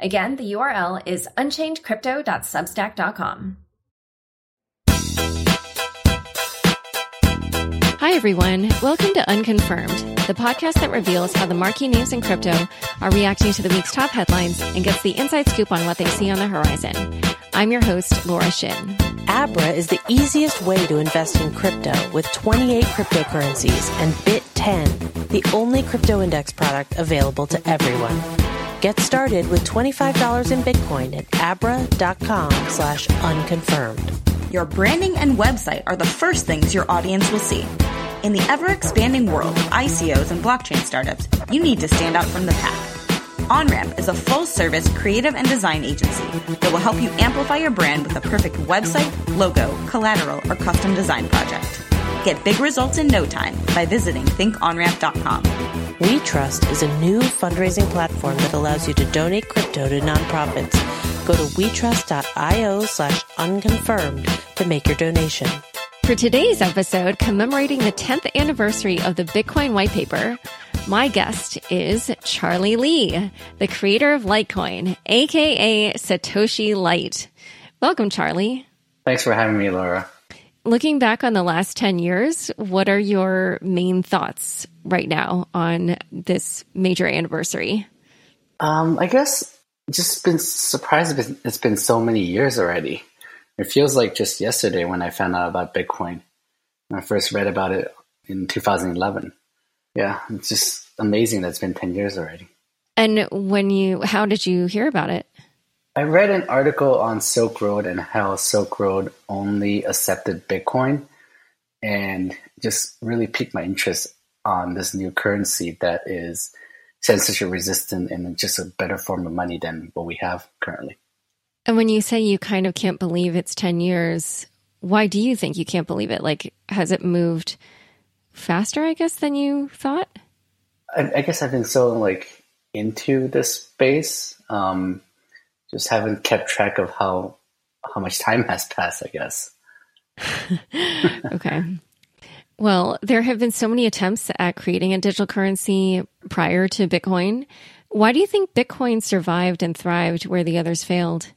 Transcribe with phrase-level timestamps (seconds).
[0.00, 3.56] Again, the URL is unchainedcrypto.substack.com.
[8.00, 8.68] Hi, everyone.
[8.80, 9.90] Welcome to Unconfirmed,
[10.28, 12.54] the podcast that reveals how the marquee names in crypto
[13.00, 16.04] are reacting to the week's top headlines and gets the inside scoop on what they
[16.06, 17.20] see on the horizon.
[17.52, 18.96] I'm your host, Laura Shin.
[19.26, 25.42] Abra is the easiest way to invest in crypto with 28 cryptocurrencies and Bit10, the
[25.52, 28.47] only crypto index product available to everyone.
[28.80, 34.12] Get started with $25 in Bitcoin at abra.com slash unconfirmed.
[34.52, 37.66] Your branding and website are the first things your audience will see.
[38.22, 42.26] In the ever expanding world of ICOs and blockchain startups, you need to stand out
[42.26, 42.98] from the pack.
[43.48, 47.72] OnRamp is a full service creative and design agency that will help you amplify your
[47.72, 51.87] brand with a perfect website, logo, collateral, or custom design project.
[52.24, 55.42] Get big results in no time by visiting thinkonramp.com.
[55.98, 60.72] WeTrust is a new fundraising platform that allows you to donate crypto to nonprofits.
[61.26, 64.26] Go to wetrust.io slash unconfirmed
[64.56, 65.48] to make your donation.
[66.04, 70.38] For today's episode, commemorating the 10th anniversary of the Bitcoin white paper,
[70.86, 77.28] my guest is Charlie Lee, the creator of Litecoin, aka Satoshi Lite.
[77.80, 78.66] Welcome, Charlie.
[79.04, 80.08] Thanks for having me, Laura.
[80.68, 85.96] Looking back on the last 10 years, what are your main thoughts right now on
[86.12, 87.86] this major anniversary?
[88.60, 89.58] Um, I guess
[89.90, 93.02] just been surprised it's been so many years already.
[93.56, 96.20] It feels like just yesterday when I found out about Bitcoin.
[96.88, 97.94] When I first read about it
[98.26, 99.32] in 2011.
[99.94, 102.46] Yeah, it's just amazing that it's been 10 years already.
[102.94, 105.26] And when you, how did you hear about it?
[105.98, 111.06] I read an article on Silk Road and how Silk Road only accepted Bitcoin
[111.82, 114.14] and just really piqued my interest
[114.44, 116.54] on this new currency that is
[117.00, 120.96] censorship resistant and just a better form of money than what we have currently.
[121.66, 124.46] And when you say you kind of can't believe it's 10 years,
[124.78, 126.22] why do you think you can't believe it?
[126.22, 127.56] Like, has it moved
[128.32, 130.08] faster, I guess, than you thought?
[130.96, 134.40] I, I guess I've been so like into this space.
[134.48, 135.00] Um,
[135.70, 137.36] just haven't kept track of how
[137.94, 139.50] how much time has passed, I guess.
[141.32, 141.62] okay.
[142.58, 147.46] Well, there have been so many attempts at creating a digital currency prior to Bitcoin.
[147.88, 151.28] Why do you think Bitcoin survived and thrived where the others failed?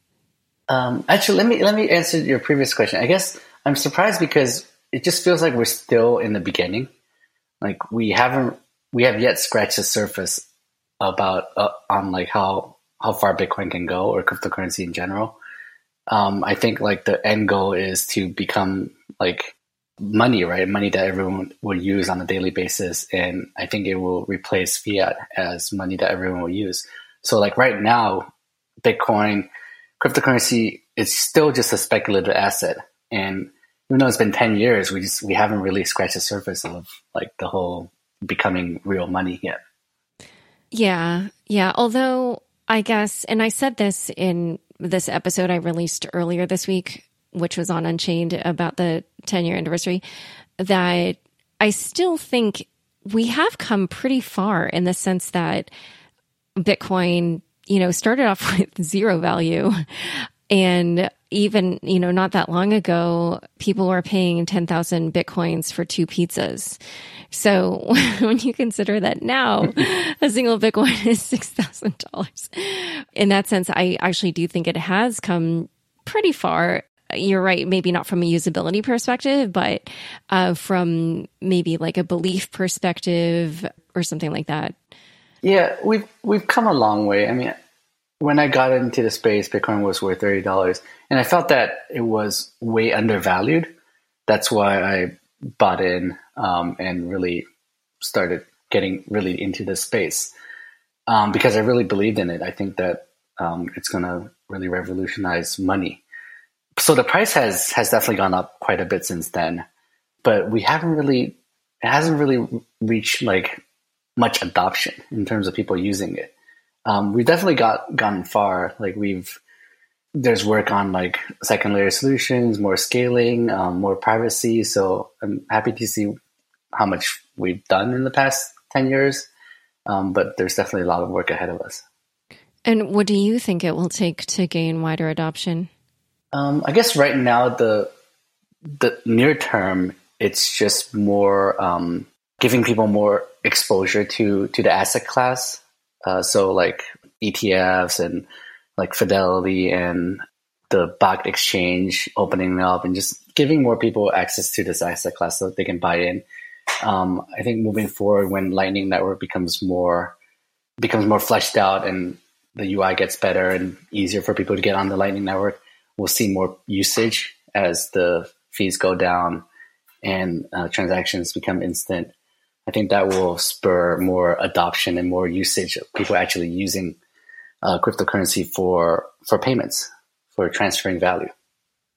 [0.67, 3.01] Um, actually, let me let me answer your previous question.
[3.01, 6.87] I guess I'm surprised because it just feels like we're still in the beginning.
[7.61, 8.57] Like we haven't
[8.91, 10.45] we have yet scratched the surface
[10.99, 15.37] about uh, on like how how far Bitcoin can go or cryptocurrency in general.
[16.07, 19.55] Um, I think like the end goal is to become like
[19.99, 20.67] money, right?
[20.67, 23.05] Money that everyone will use on a daily basis.
[23.13, 26.85] And I think it will replace fiat as money that everyone will use.
[27.23, 28.33] So like right now,
[28.81, 29.49] Bitcoin,
[30.03, 32.77] cryptocurrency is still just a speculative asset.
[33.11, 33.51] And
[33.89, 36.87] even though it's been 10 years, we just, we haven't really scratched the surface of
[37.13, 37.91] like the whole
[38.25, 39.59] becoming real money yet.
[40.71, 41.27] Yeah.
[41.47, 41.73] Yeah.
[41.75, 47.03] Although I guess, and I said this in this episode I released earlier this week,
[47.31, 50.01] which was on Unchained about the 10 year anniversary,
[50.55, 51.17] that
[51.59, 52.65] I still think
[53.03, 55.69] we have come pretty far in the sense that
[56.55, 59.71] Bitcoin, you know, started off with zero value.
[60.49, 66.05] And even, you know, not that long ago, people were paying 10,000 Bitcoins for two
[66.05, 66.77] pizzas.
[67.31, 69.71] So when you consider that now
[70.21, 75.69] a single Bitcoin is $6,000, in that sense, I actually do think it has come
[76.05, 76.83] pretty far.
[77.13, 79.89] You're right, maybe not from a usability perspective, but
[80.29, 84.75] uh, from maybe like a belief perspective or something like that.
[85.41, 87.27] Yeah, we've we've come a long way.
[87.27, 87.53] I mean,
[88.21, 91.85] when I got into the space, Bitcoin was worth thirty dollars, and I felt that
[91.93, 93.75] it was way undervalued.
[94.27, 97.45] That's why I bought in um, and really
[97.99, 100.33] started getting really into this space
[101.07, 102.41] um, because I really believed in it.
[102.41, 103.07] I think that
[103.39, 106.03] um, it's going to really revolutionize money.
[106.77, 109.65] So the price has has definitely gone up quite a bit since then,
[110.23, 111.37] but we haven't really
[111.81, 112.47] it hasn't really
[112.81, 113.63] reached like
[114.15, 116.35] much adoption in terms of people using it.
[116.85, 118.75] Um, we've definitely got gotten far.
[118.79, 119.39] Like we've
[120.13, 124.63] there's work on like second layer solutions, more scaling, um, more privacy.
[124.63, 126.13] So I'm happy to see
[126.73, 129.27] how much we've done in the past ten years.
[129.85, 131.83] Um, but there's definitely a lot of work ahead of us.
[132.63, 135.69] And what do you think it will take to gain wider adoption?
[136.33, 137.89] Um, I guess right now the
[138.61, 142.05] the near term, it's just more um,
[142.39, 145.61] giving people more exposure to to the asset class.
[146.05, 146.83] Uh, so like
[147.23, 148.25] ETFs and
[148.77, 150.19] like Fidelity and
[150.69, 155.39] the Bakkt exchange opening up and just giving more people access to this asset class
[155.39, 156.23] so they can buy in.
[156.81, 160.15] Um, I think moving forward, when Lightning Network becomes more
[160.79, 162.17] becomes more fleshed out and
[162.55, 165.61] the UI gets better and easier for people to get on the Lightning Network,
[165.97, 169.43] we'll see more usage as the fees go down
[170.03, 172.11] and uh, transactions become instant.
[172.67, 176.95] I think that will spur more adoption and more usage of people actually using
[177.63, 179.89] uh, cryptocurrency for for payments
[180.35, 181.29] for transferring value.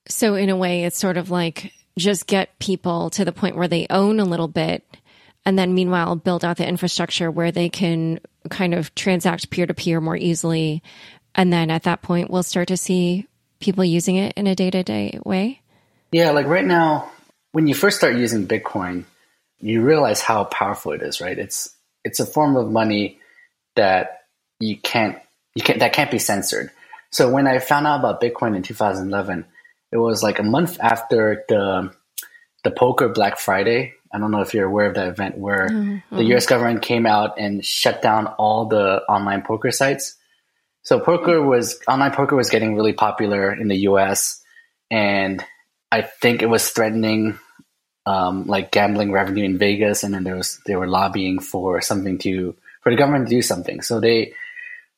[0.08, 3.68] So in a way, it's sort of like just get people to the point where
[3.68, 4.84] they own a little bit,
[5.44, 8.20] and then meanwhile build out the infrastructure where they can
[8.50, 10.82] kind of transact peer to peer more easily,
[11.34, 13.26] and then at that point, we'll start to see
[13.60, 15.60] people using it in a day to day way.
[16.12, 17.10] Yeah, like right now,
[17.52, 19.04] when you first start using Bitcoin,
[19.60, 21.38] you realize how powerful it is, right?
[21.38, 21.74] It's
[22.04, 23.18] it's a form of money
[23.76, 24.22] that
[24.60, 25.18] you can't
[25.54, 26.70] you can't that can't be censored.
[27.10, 29.44] So when I found out about Bitcoin in 2011,
[29.92, 31.94] it was like a month after the
[32.64, 33.94] the poker Black Friday.
[34.12, 36.16] I don't know if you're aware of that event where mm-hmm.
[36.16, 36.46] the U.S.
[36.46, 40.16] government came out and shut down all the online poker sites.
[40.82, 44.42] So poker was online poker was getting really popular in the U.S.
[44.90, 45.44] and
[45.90, 47.38] I think it was threatening
[48.06, 52.18] um, like gambling revenue in Vegas, and then there was they were lobbying for something
[52.18, 53.80] to for the government to do something.
[53.80, 54.34] So they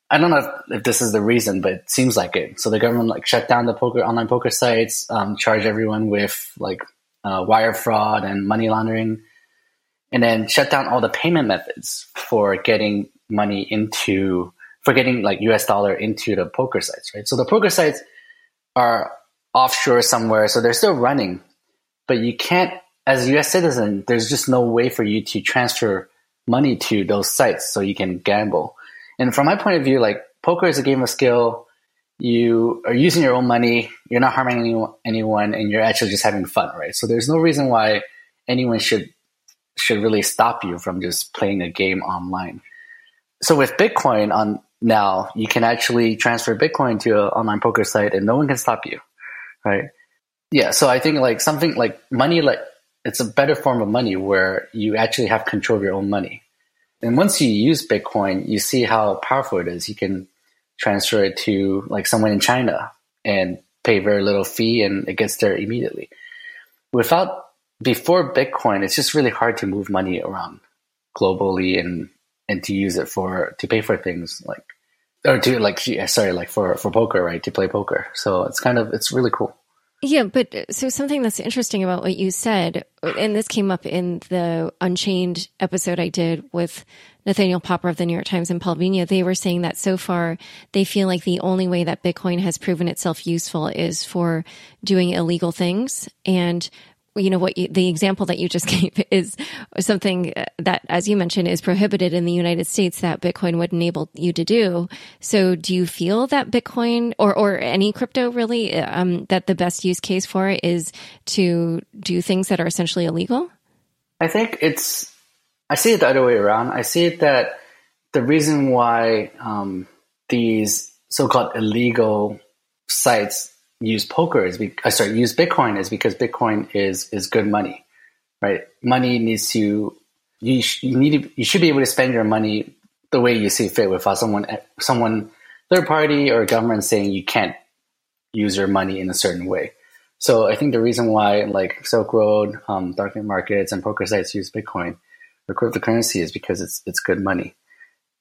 [0.09, 2.59] I don't know if, if, this is the reason, but it seems like it.
[2.59, 6.51] So the government like shut down the poker online poker sites, um, charge everyone with
[6.57, 6.81] like
[7.23, 9.21] uh, wire fraud and money laundering,
[10.11, 15.41] and then shut down all the payment methods for getting money into for getting like
[15.41, 15.65] U.S.
[15.65, 17.11] dollar into the poker sites.
[17.13, 17.27] Right.
[17.27, 18.01] So the poker sites
[18.75, 19.11] are
[19.53, 21.41] offshore somewhere, so they're still running,
[22.07, 22.73] but you can't
[23.07, 23.49] as a U.S.
[23.49, 24.03] citizen.
[24.05, 26.09] There's just no way for you to transfer
[26.45, 28.75] money to those sites so you can gamble.
[29.17, 31.67] And from my point of view, like poker is a game of skill.
[32.19, 33.89] You are using your own money.
[34.09, 36.93] You're not harming anyone, anyone, and you're actually just having fun, right?
[36.93, 38.01] So there's no reason why
[38.47, 39.09] anyone should
[39.77, 42.61] should really stop you from just playing a game online.
[43.43, 48.13] So with Bitcoin on now, you can actually transfer Bitcoin to an online poker site,
[48.13, 48.99] and no one can stop you,
[49.63, 49.85] right?
[50.51, 50.71] Yeah.
[50.71, 52.59] So I think like something like money, like
[53.07, 56.43] it's a better form of money where you actually have control of your own money.
[57.01, 59.87] And once you use Bitcoin, you see how powerful it is.
[59.87, 60.27] You can
[60.77, 62.91] transfer it to like someone in China
[63.23, 66.09] and pay very little fee and it gets there immediately.
[66.91, 67.45] Without
[67.81, 70.59] before Bitcoin, it's just really hard to move money around
[71.17, 72.09] globally and
[72.49, 74.65] and to use it for to pay for things like
[75.25, 78.07] or to like sorry like for for poker right to play poker.
[78.13, 79.55] So it's kind of it's really cool.
[80.01, 83.85] Yeah, but uh, so something that's interesting about what you said, and this came up
[83.85, 86.85] in the Unchained episode I did with
[87.25, 89.97] Nathaniel Popper of the New York Times and Paul Vigna, they were saying that so
[89.97, 90.37] far
[90.71, 94.45] they feel like the only way that Bitcoin has proven itself useful is for
[94.83, 96.07] doing illegal things.
[96.25, 96.69] And
[97.17, 99.35] you know what you, the example that you just gave is
[99.79, 104.09] something that as you mentioned is prohibited in the United States that Bitcoin would enable
[104.13, 104.87] you to do.
[105.19, 109.85] So do you feel that Bitcoin or or any crypto really um, that the best
[109.85, 110.91] use case for it is
[111.25, 113.49] to do things that are essentially illegal?
[114.19, 115.13] I think it's
[115.69, 116.71] I see it the other way around.
[116.71, 117.59] I see it that
[118.13, 119.87] the reason why um,
[120.29, 122.39] these so-called illegal
[122.87, 127.47] sites use poker is be, uh, sorry use Bitcoin is because Bitcoin is is good
[127.47, 127.85] money,
[128.41, 128.61] right?
[128.83, 129.95] Money needs to
[130.39, 132.75] you, sh- you need to, you should be able to spend your money
[133.11, 134.45] the way you see fit without someone
[134.79, 135.31] someone
[135.69, 137.55] third party or government saying you can't
[138.33, 139.73] use your money in a certain way.
[140.19, 144.33] So I think the reason why like Silk Road, um, darknet markets, and poker sites
[144.33, 144.97] use Bitcoin
[145.47, 147.55] or cryptocurrency is because it's it's good money,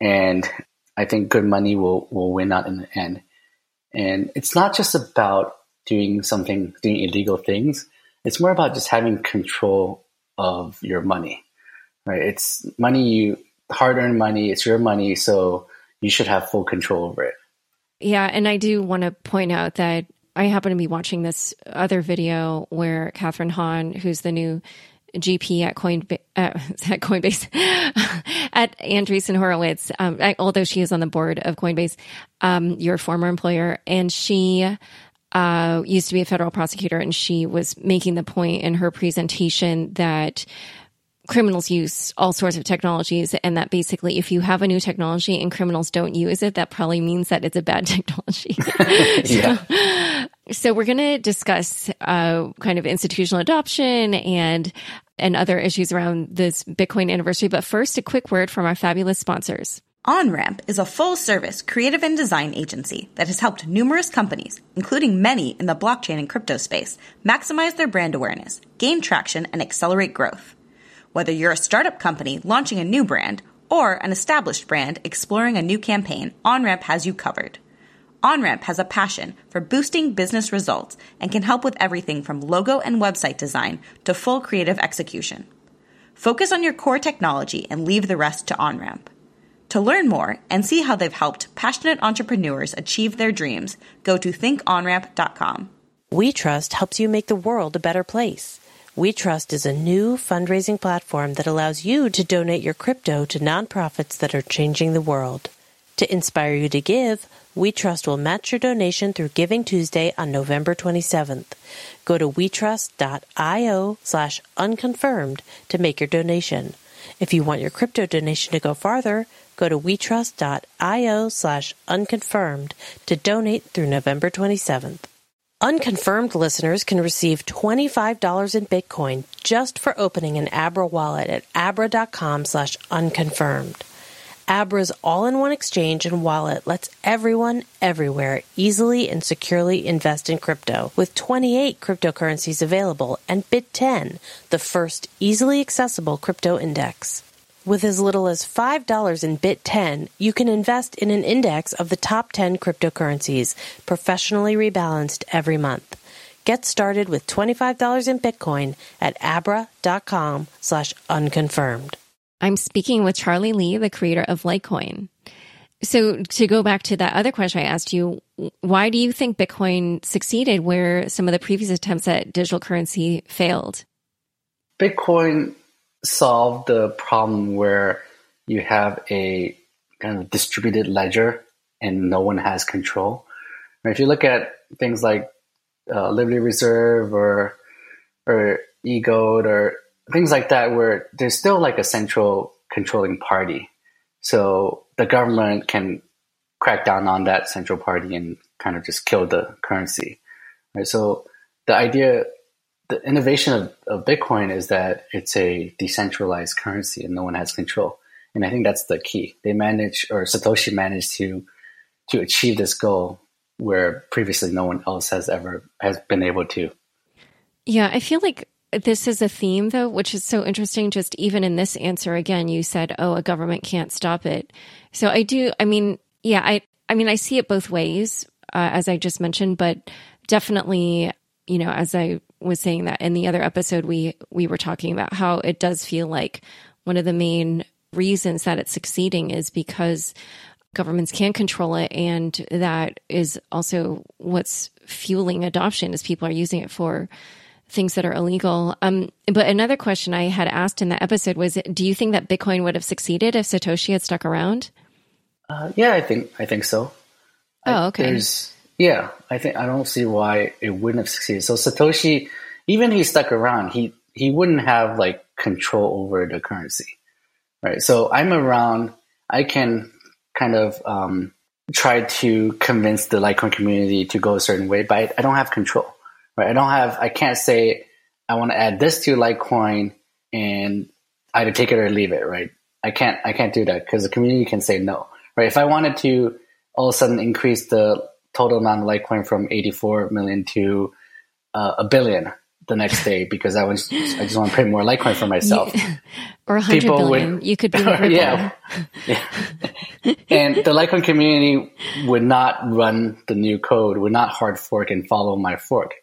[0.01, 0.49] and
[0.97, 3.23] I think good money will will win out in the end.
[3.97, 7.89] And it's not just about doing something, doing illegal things.
[8.25, 10.05] It's more about just having control
[10.37, 11.45] of your money,
[12.05, 12.21] right?
[12.21, 13.39] It's money you,
[13.71, 14.51] hard earned money.
[14.51, 15.15] It's your money.
[15.15, 15.69] So
[16.03, 17.35] you should have full control over it.
[18.01, 18.27] Yeah.
[18.27, 22.03] And I do want to point out that I happen to be watching this other
[22.03, 24.61] video where Kathryn Haun, who's the new
[25.15, 26.59] GP at Coinbase, uh,
[26.91, 27.49] at Coinbase,
[28.53, 31.97] at Andreessen Horowitz, um, although she is on the board of Coinbase,
[32.41, 34.77] um, your former employer, and she
[35.33, 38.91] uh, used to be a federal prosecutor, and she was making the point in her
[38.91, 40.47] presentation that
[41.27, 45.41] criminals use all sorts of technologies and that basically if you have a new technology
[45.41, 48.57] and criminals don't use it that probably means that it's a bad technology
[49.25, 49.57] yeah.
[49.67, 54.73] so, so we're going to discuss uh, kind of institutional adoption and
[55.19, 59.19] and other issues around this bitcoin anniversary but first a quick word from our fabulous
[59.19, 64.61] sponsors OnRamp is a full service creative and design agency that has helped numerous companies,
[64.77, 69.61] including many in the blockchain and crypto space, maximize their brand awareness, gain traction, and
[69.61, 70.56] accelerate growth.
[71.17, 75.63] Whether you're a startup company launching a new brand or an established brand exploring a
[75.63, 77.59] new campaign, OnRamp has you covered.
[78.23, 82.81] OnRamp has a passion for boosting business results and can help with everything from logo
[82.81, 85.47] and website design to full creative execution.
[86.13, 89.07] Focus on your core technology and leave the rest to OnRamp.
[89.71, 94.33] To learn more and see how they've helped passionate entrepreneurs achieve their dreams, go to
[94.33, 95.71] thinkonramp.com.
[96.11, 98.61] We Trust helps you make the world a better place.
[98.97, 104.17] WeTrust is a new fundraising platform that allows you to donate your crypto to nonprofits
[104.17, 105.51] that are changing the world.
[105.99, 110.75] To inspire you to give, WeTrust will match your donation through Giving Tuesday on November
[110.75, 111.45] 27th.
[112.07, 116.73] Go to wetrust.io slash unconfirmed to make your donation.
[117.21, 119.27] If you want your crypto donation to go farther,
[119.57, 122.73] go to wetrust.io slash unconfirmed
[123.05, 125.01] to donate through November 27th.
[125.63, 132.45] Unconfirmed listeners can receive $25 in Bitcoin just for opening an Abra wallet at abra.com
[132.45, 133.83] slash unconfirmed.
[134.51, 141.15] Abra's all-in-one exchange and wallet lets everyone everywhere easily and securely invest in crypto with
[141.15, 144.19] 28 cryptocurrencies available and Bit10,
[144.51, 147.23] the first easily accessible crypto index.
[147.67, 151.97] With as little as $5 in Bit10, you can invest in an index of the
[151.97, 153.57] top 10 cryptocurrencies,
[153.87, 155.97] professionally rebalanced every month.
[156.45, 161.97] Get started with $25 in Bitcoin at abra.com slash unconfirmed.
[162.41, 165.09] I'm speaking with Charlie Lee, the creator of Litecoin.
[165.83, 168.23] So to go back to that other question I asked you,
[168.61, 173.25] why do you think Bitcoin succeeded where some of the previous attempts at digital currency
[173.27, 173.85] failed?
[174.79, 175.57] Bitcoin
[176.07, 178.03] solve the problem where
[178.47, 179.57] you have a
[180.01, 181.45] kind of distributed ledger
[181.81, 183.27] and no one has control.
[183.85, 185.31] If you look at things like
[185.93, 187.57] uh, Liberty Reserve or
[188.27, 189.77] or eGold or
[190.13, 193.71] things like that, where there's still like a central controlling party,
[194.21, 196.03] so the government can
[196.59, 200.19] crack down on that central party and kind of just kill the currency.
[200.75, 200.87] Right?
[200.87, 201.27] So
[201.67, 202.25] the idea
[202.89, 207.53] the innovation of, of Bitcoin is that it's a decentralized currency and no one has
[207.53, 207.99] control.
[208.35, 209.37] And I think that's the key.
[209.45, 211.45] They manage, or Satoshi managed to
[212.11, 213.21] to achieve this goal
[213.59, 216.71] where previously no one else has ever has been able to.
[217.65, 220.91] Yeah, I feel like this is a theme though, which is so interesting.
[220.91, 224.53] Just even in this answer, again, you said, "Oh, a government can't stop it."
[224.93, 225.53] So I do.
[225.59, 229.21] I mean, yeah, I I mean, I see it both ways, uh, as I just
[229.21, 229.91] mentioned, but
[230.27, 231.13] definitely,
[231.47, 234.93] you know, as I was saying that in the other episode we we were talking
[234.93, 236.43] about how it does feel like
[236.85, 240.15] one of the main reasons that it's succeeding is because
[240.75, 246.61] governments can control it and that is also what's fueling adoption as people are using
[246.61, 247.09] it for
[247.69, 248.77] things that are illegal.
[248.83, 252.29] Um, but another question I had asked in that episode was, do you think that
[252.29, 254.71] Bitcoin would have succeeded if Satoshi had stuck around?
[255.49, 256.93] Uh, yeah, I think I think so.
[257.67, 258.05] Oh, okay.
[258.05, 261.43] I, there's yeah, I think I don't see why it wouldn't have succeeded.
[261.43, 262.29] So Satoshi,
[262.67, 266.99] even he stuck around, he he wouldn't have like control over the currency,
[267.63, 267.81] right?
[267.81, 268.93] So I'm around.
[269.29, 269.93] I can
[270.39, 271.33] kind of um,
[271.73, 275.35] try to convince the Litecoin community to go a certain way, but I, I don't
[275.35, 275.95] have control,
[276.37, 276.49] right?
[276.49, 276.99] I don't have.
[277.01, 277.87] I can't say
[278.29, 279.95] I want to add this to Litecoin
[280.33, 280.89] and
[281.33, 282.51] either take it or leave it, right?
[282.85, 283.19] I can't.
[283.25, 285.47] I can't do that because the community can say no, right?
[285.47, 286.39] If I wanted to
[286.75, 288.07] all of a sudden increase the
[288.37, 290.93] total amount of Litecoin from 84 million to
[291.55, 292.33] uh, a billion
[292.69, 295.75] the next day because I was I just want to pay more Litecoin for myself.
[296.47, 297.35] or 100 People billion.
[297.37, 298.51] Would, you could be yeah,
[299.07, 299.25] yeah.
[300.29, 301.73] and the Litecoin community
[302.07, 305.95] would not run the new code, would not hard fork and follow my fork.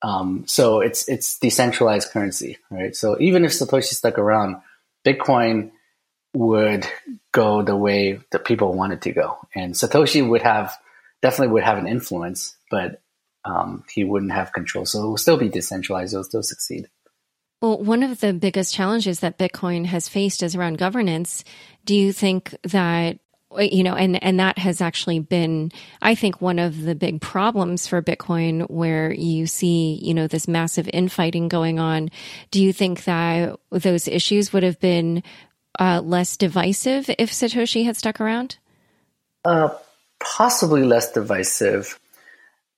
[0.00, 2.94] Um, so it's it's decentralized currency, right?
[2.94, 4.56] So even if Satoshi stuck around,
[5.04, 5.72] Bitcoin
[6.34, 6.86] would
[7.32, 10.76] go the way that people wanted to go, and Satoshi would have
[11.22, 13.02] definitely would have an influence, but
[13.44, 14.84] um, he wouldn't have control.
[14.84, 16.14] So it will still be decentralized.
[16.14, 16.88] It will still succeed.
[17.60, 21.42] Well, one of the biggest challenges that Bitcoin has faced is around governance.
[21.84, 23.18] Do you think that
[23.56, 25.72] you know and and that has actually been
[26.02, 30.46] i think one of the big problems for bitcoin where you see you know this
[30.46, 32.10] massive infighting going on
[32.50, 35.22] do you think that those issues would have been
[35.78, 38.58] uh, less divisive if satoshi had stuck around
[39.46, 39.70] uh,
[40.20, 41.98] possibly less divisive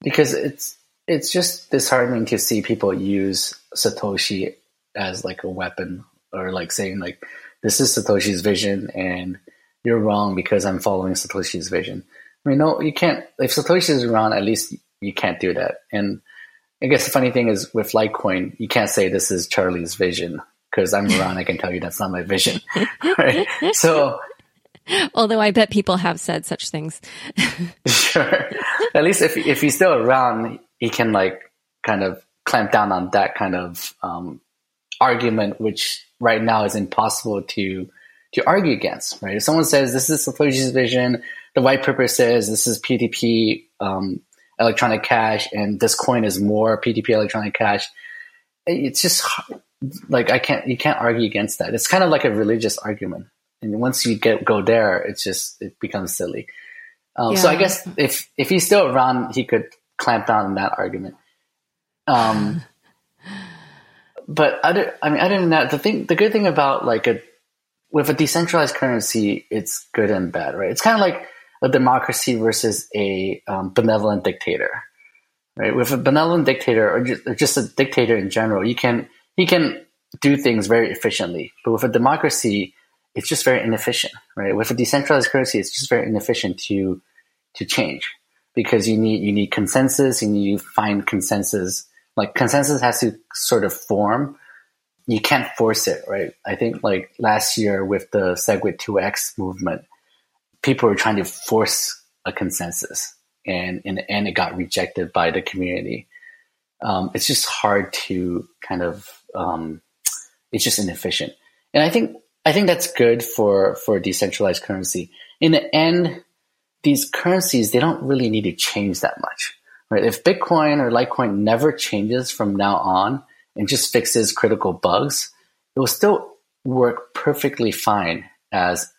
[0.02, 4.54] because it's it's just disheartening to see people use satoshi
[4.94, 7.24] as like a weapon or like saying like
[7.62, 9.38] this is Satoshi's vision and
[9.84, 12.04] you're wrong because I'm following Satoshi's vision.
[12.44, 13.24] I mean, no, you can't.
[13.38, 15.78] If Satoshi is at least you can't do that.
[15.92, 16.20] And
[16.82, 20.40] I guess the funny thing is with Litecoin, you can't say this is Charlie's vision
[20.70, 21.36] because I'm around.
[21.36, 22.60] I can tell you that's not my vision.
[23.18, 23.46] right?
[23.72, 24.20] So,
[25.14, 27.00] although I bet people have said such things.
[27.86, 28.50] sure.
[28.94, 31.40] At least if if he's still around, he can like
[31.82, 34.40] kind of clamp down on that kind of um,
[35.00, 37.88] argument, which right now is impossible to
[38.34, 39.22] to argue against.
[39.22, 39.36] Right?
[39.36, 41.22] If someone says this is Satoshi's vision,
[41.54, 44.20] the white paper says this is P2P um,
[44.58, 47.86] electronic cash, and this coin is more P2P electronic cash.
[48.66, 49.24] It's just
[50.08, 51.74] like I can't you can't argue against that.
[51.74, 53.26] It's kind of like a religious argument,
[53.62, 56.46] and once you get go there, it's just it becomes silly.
[57.16, 57.40] Um, yeah.
[57.40, 59.66] So I guess if if he's still around, he could
[59.98, 61.16] clamp down on that argument.
[62.06, 62.62] Um,
[64.26, 67.20] but other, I mean, other than that, the thing, the good thing about like a,
[67.90, 70.70] with a decentralized currency, it's good and bad, right?
[70.70, 71.26] It's kind of like
[71.62, 74.70] a democracy versus a um, benevolent dictator,
[75.56, 75.74] right?
[75.74, 79.46] With a benevolent dictator or just, or just a dictator in general, you can, he
[79.46, 79.84] can
[80.20, 81.52] do things very efficiently.
[81.64, 82.74] But with a democracy,
[83.14, 84.54] it's just very inefficient, right?
[84.54, 87.00] With a decentralized currency, it's just very inefficient to,
[87.54, 88.10] to change
[88.54, 91.86] because you need, you need consensus and you find consensus
[92.16, 94.36] like consensus has to sort of form.
[95.06, 96.32] You can't force it, right?
[96.44, 99.82] I think like last year with the SegWit 2x movement,
[100.62, 103.14] people were trying to force a consensus
[103.46, 106.08] and in the end it got rejected by the community.
[106.82, 109.80] Um, it's just hard to kind of, um,
[110.52, 111.32] it's just inefficient.
[111.72, 115.10] And I think, I think that's good for, for decentralized currency.
[115.40, 116.24] In the end,
[116.82, 120.04] these currencies, they don't really need to change that much right?
[120.04, 123.22] If Bitcoin or Litecoin never changes from now on
[123.56, 125.32] and just fixes critical bugs,
[125.76, 128.92] it will still work perfectly fine as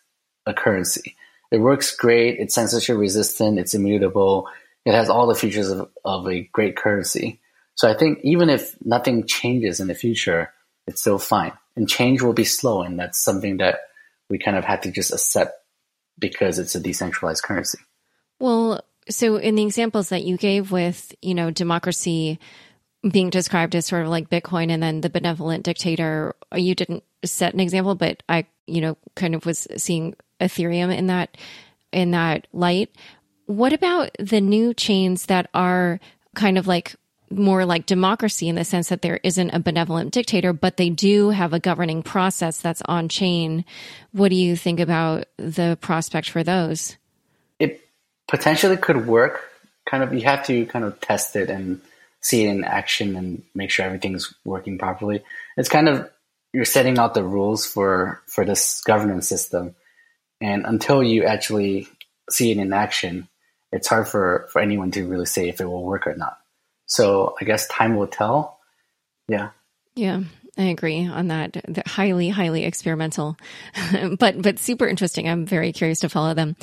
[0.46, 1.16] a currency.
[1.50, 2.38] It works great.
[2.38, 3.58] It's censorship resistant.
[3.58, 4.48] It's immutable.
[4.84, 7.40] It has all the features of, of a great currency.
[7.74, 10.52] So I think even if nothing changes in the future,
[10.86, 11.52] it's still fine.
[11.76, 12.82] And change will be slow.
[12.82, 13.80] And that's something that
[14.28, 15.54] we kind of had to just accept
[16.18, 17.78] because it's a decentralized currency.
[18.38, 22.38] Well, so in the examples that you gave with, you know, democracy
[23.08, 27.54] being described as sort of like Bitcoin and then the benevolent dictator, you didn't set
[27.54, 31.36] an example, but I, you know, kind of was seeing Ethereum in that
[31.92, 32.90] in that light.
[33.46, 36.00] What about the new chains that are
[36.34, 36.96] kind of like
[37.36, 41.30] more like democracy in the sense that there isn't a benevolent dictator, but they do
[41.30, 43.64] have a governing process that's on chain.
[44.12, 46.96] What do you think about the prospect for those?
[47.58, 47.80] It
[48.28, 49.48] potentially could work.
[49.86, 51.80] Kind of, you have to kind of test it and
[52.20, 55.22] see it in action and make sure everything's working properly.
[55.56, 56.08] It's kind of
[56.52, 59.74] you're setting out the rules for for this governance system,
[60.40, 61.88] and until you actually
[62.30, 63.28] see it in action,
[63.72, 66.38] it's hard for for anyone to really say if it will work or not.
[66.92, 68.58] So I guess time will tell.
[69.26, 69.50] Yeah.
[69.94, 70.22] Yeah.
[70.58, 71.56] I agree on that.
[71.66, 73.38] They're highly, highly experimental,
[74.18, 75.26] but but super interesting.
[75.26, 76.56] I'm very curious to follow them.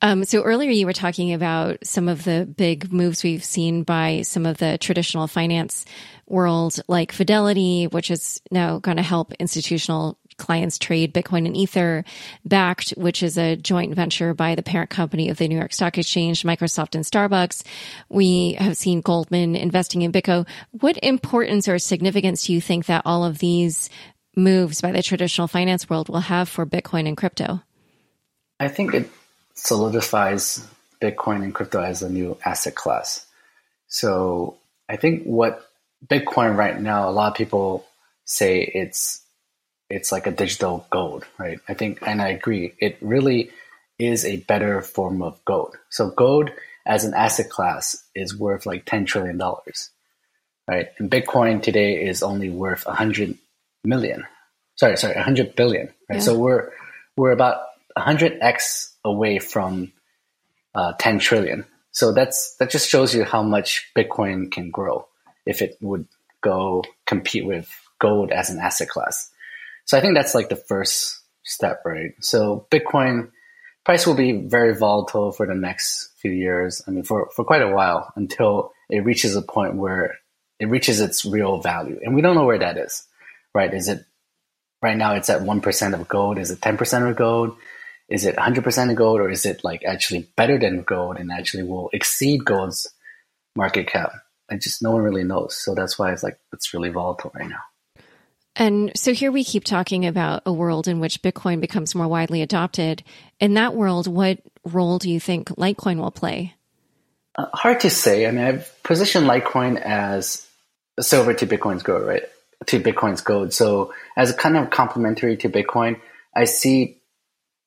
[0.00, 4.22] Um, so earlier you were talking about some of the big moves we've seen by
[4.22, 5.84] some of the traditional finance
[6.26, 12.04] world, like Fidelity, which is now going to help institutional clients trade Bitcoin and Ether,
[12.48, 15.98] Bakkt, which is a joint venture by the parent company of the New York Stock
[15.98, 17.62] Exchange, Microsoft, and Starbucks.
[18.08, 20.46] We have seen Goldman investing in BitGo.
[20.72, 23.90] What importance or significance do you think that all of these
[24.36, 27.62] moves by the traditional finance world will have for Bitcoin and crypto?
[28.60, 29.10] I think it
[29.54, 30.66] solidifies
[31.00, 33.26] Bitcoin and crypto as a new asset class.
[33.88, 34.56] So
[34.88, 35.68] I think what
[36.06, 37.86] Bitcoin right now, a lot of people
[38.24, 39.23] say it's
[39.90, 41.58] it's like a digital gold, right?
[41.68, 43.50] I think, and I agree, it really
[43.98, 45.76] is a better form of gold.
[45.90, 46.50] So gold
[46.86, 49.40] as an asset class is worth like $10 trillion,
[50.68, 50.88] right?
[50.98, 53.38] And Bitcoin today is only worth 100
[53.84, 54.26] million.
[54.76, 56.16] Sorry, sorry, 100 billion, right?
[56.16, 56.20] Yeah.
[56.20, 56.70] So we're,
[57.16, 57.62] we're about
[57.96, 59.92] 100x away from
[60.74, 61.64] uh, 10 trillion.
[61.92, 65.06] So that's, that just shows you how much Bitcoin can grow
[65.46, 66.08] if it would
[66.40, 69.30] go compete with gold as an asset class.
[69.86, 72.12] So I think that's like the first step, right?
[72.20, 73.30] So Bitcoin
[73.84, 76.82] price will be very volatile for the next few years.
[76.88, 80.16] I mean, for, for quite a while until it reaches a point where
[80.58, 81.98] it reaches its real value.
[82.02, 83.06] And we don't know where that is,
[83.54, 83.72] right?
[83.72, 84.04] Is it
[84.80, 86.38] right now it's at 1% of gold?
[86.38, 87.56] Is it 10% of gold?
[88.08, 91.64] Is it 100% of gold or is it like actually better than gold and actually
[91.64, 92.86] will exceed gold's
[93.56, 94.12] market cap?
[94.50, 95.56] I just, no one really knows.
[95.56, 97.62] So that's why it's like, it's really volatile right now.
[98.56, 102.40] And so here we keep talking about a world in which Bitcoin becomes more widely
[102.40, 103.02] adopted.
[103.40, 106.54] In that world, what role do you think Litecoin will play?
[107.36, 108.26] Uh, hard to say.
[108.26, 110.46] I mean, I've positioned Litecoin as
[111.00, 112.22] silver to Bitcoin's gold, right?
[112.66, 113.52] To Bitcoin's gold.
[113.52, 116.00] So as a kind of complementary to Bitcoin,
[116.34, 116.98] I see,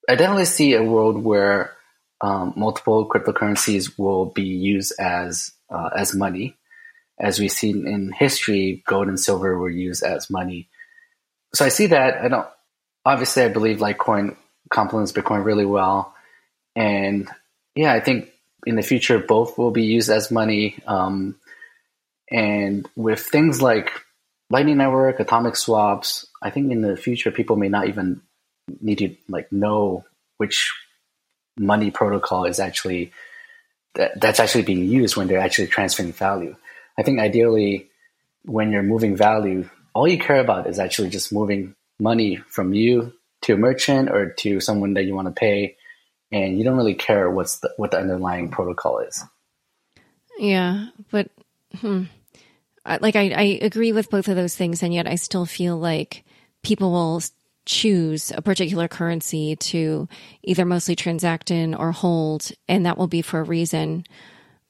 [0.07, 1.73] I definitely see a world where
[2.21, 6.55] um, multiple cryptocurrencies will be used as uh, as money.
[7.19, 10.69] As we've seen in history, gold and silver were used as money
[11.57, 12.23] so I see that.
[12.23, 12.47] I don't.
[13.03, 14.35] Obviously, I believe Litecoin
[14.69, 16.13] complements Bitcoin really well,
[16.75, 17.27] and
[17.73, 18.31] yeah, I think
[18.67, 20.77] in the future both will be used as money.
[20.85, 21.35] Um,
[22.29, 23.91] and with things like
[24.51, 28.21] Lightning Network, atomic swaps, I think in the future people may not even
[28.79, 30.05] need to like know
[30.37, 30.71] which
[31.57, 33.11] money protocol is actually
[33.95, 36.55] that, that's actually being used when they're actually transferring value.
[36.99, 37.87] I think ideally,
[38.45, 43.13] when you're moving value, all you care about is actually just moving money from you
[43.41, 45.75] to a merchant or to someone that you want to pay
[46.31, 49.23] and you don't really care what's the, what the underlying protocol is
[50.37, 51.31] yeah but
[51.79, 52.03] hmm.
[52.85, 56.23] like I, I agree with both of those things and yet i still feel like
[56.61, 57.23] people will
[57.65, 60.07] choose a particular currency to
[60.43, 64.05] either mostly transact in or hold and that will be for a reason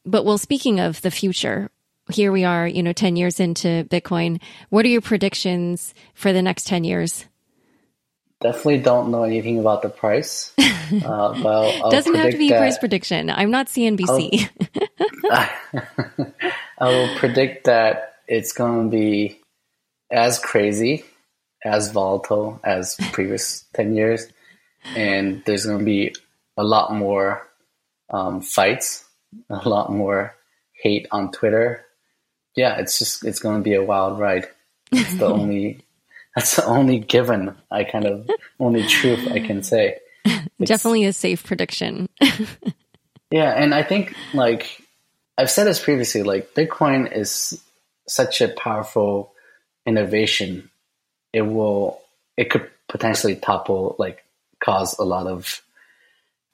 [0.05, 1.69] but well speaking of the future
[2.09, 4.41] here we are, you know, 10 years into Bitcoin.
[4.69, 7.25] What are your predictions for the next 10 years?
[8.39, 10.53] Definitely don't know anything about the price.
[10.87, 11.49] Uh, but
[11.83, 13.29] I'll, Doesn't have to be a price prediction.
[13.29, 14.49] I'm not CNBC.
[15.29, 16.29] I
[16.79, 19.41] will predict that it's going to be
[20.09, 21.03] as crazy,
[21.61, 24.27] as volatile as previous 10 years.
[24.95, 26.15] And there's going to be
[26.55, 27.45] a lot more
[28.09, 29.03] um, fights,
[29.49, 30.35] a lot more
[30.71, 31.85] hate on Twitter,
[32.57, 34.47] yeah, it's just it's going to be a wild ride.
[34.91, 35.85] It's the only
[36.35, 39.99] that's the only given I kind of only truth I can say.
[40.25, 42.09] It's, Definitely a safe prediction.
[43.31, 44.81] yeah, and I think like
[45.37, 47.63] I've said this previously, like Bitcoin is
[48.07, 49.33] such a powerful
[49.85, 50.69] innovation.
[51.31, 52.01] It will
[52.37, 54.23] it could potentially topple like
[54.59, 55.61] cause a lot of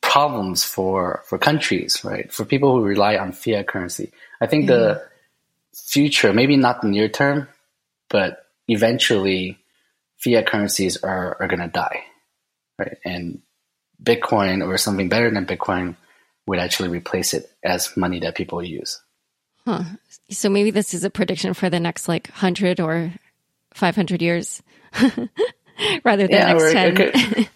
[0.01, 2.31] problems for for countries, right?
[2.31, 4.11] For people who rely on fiat currency.
[4.41, 4.75] I think yeah.
[4.75, 5.12] the mm-hmm.
[5.73, 7.47] Future, maybe not the near term,
[8.09, 9.59] but eventually
[10.17, 12.03] fiat currencies are, are going to die,
[12.77, 12.97] right?
[13.03, 13.41] And
[14.01, 15.95] Bitcoin or something better than Bitcoin
[16.45, 19.01] would actually replace it as money that people use.
[19.65, 19.83] Huh.
[20.29, 23.13] So maybe this is a prediction for the next like 100 or
[23.73, 24.62] 500 years
[26.03, 26.95] rather than yeah, next 10.
[26.95, 27.49] Could,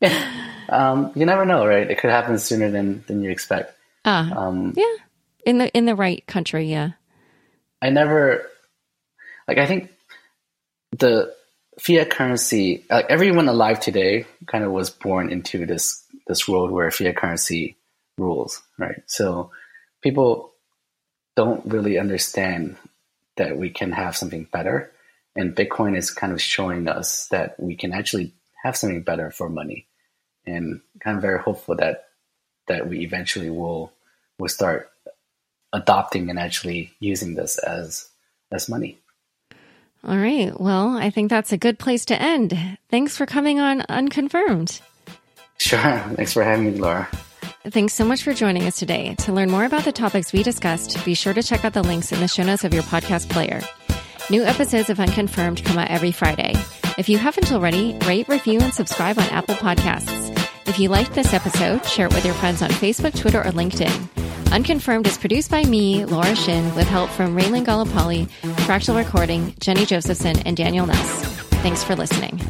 [0.00, 0.32] yeah.
[0.68, 1.88] Um, you never know, right?
[1.88, 3.72] It could happen sooner than, than you expect.
[4.04, 4.84] Ah, um, yeah.
[5.44, 6.68] In the, in the right country.
[6.68, 6.90] Yeah.
[7.86, 8.50] I never
[9.46, 9.90] like I think
[10.98, 11.32] the
[11.78, 16.90] fiat currency like everyone alive today kind of was born into this this world where
[16.90, 17.76] fiat currency
[18.18, 19.02] rules, right?
[19.06, 19.52] So
[20.02, 20.52] people
[21.36, 22.76] don't really understand
[23.36, 24.90] that we can have something better.
[25.36, 28.32] And Bitcoin is kind of showing us that we can actually
[28.64, 29.86] have something better for money.
[30.44, 32.06] And kind of very hopeful that
[32.66, 33.92] that we eventually will
[34.40, 34.90] will start
[35.76, 38.08] adopting and actually using this as
[38.50, 38.98] as money.
[40.04, 40.58] All right.
[40.58, 42.78] Well, I think that's a good place to end.
[42.90, 44.80] Thanks for coming on Unconfirmed.
[45.58, 45.80] Sure.
[46.14, 47.08] Thanks for having me, Laura.
[47.64, 49.16] Thanks so much for joining us today.
[49.20, 52.12] To learn more about the topics we discussed, be sure to check out the links
[52.12, 53.60] in the show notes of your podcast player.
[54.30, 56.54] New episodes of Unconfirmed come out every Friday.
[56.98, 60.32] If you haven't already, rate, review, and subscribe on Apple Podcasts.
[60.68, 64.15] If you liked this episode, share it with your friends on Facebook, Twitter, or LinkedIn.
[64.52, 68.28] Unconfirmed is produced by me, Laura Shin, with help from Raylan Galapali,
[68.66, 71.24] Fractal Recording, Jenny Josephson, and Daniel Ness.
[71.62, 72.40] Thanks for listening.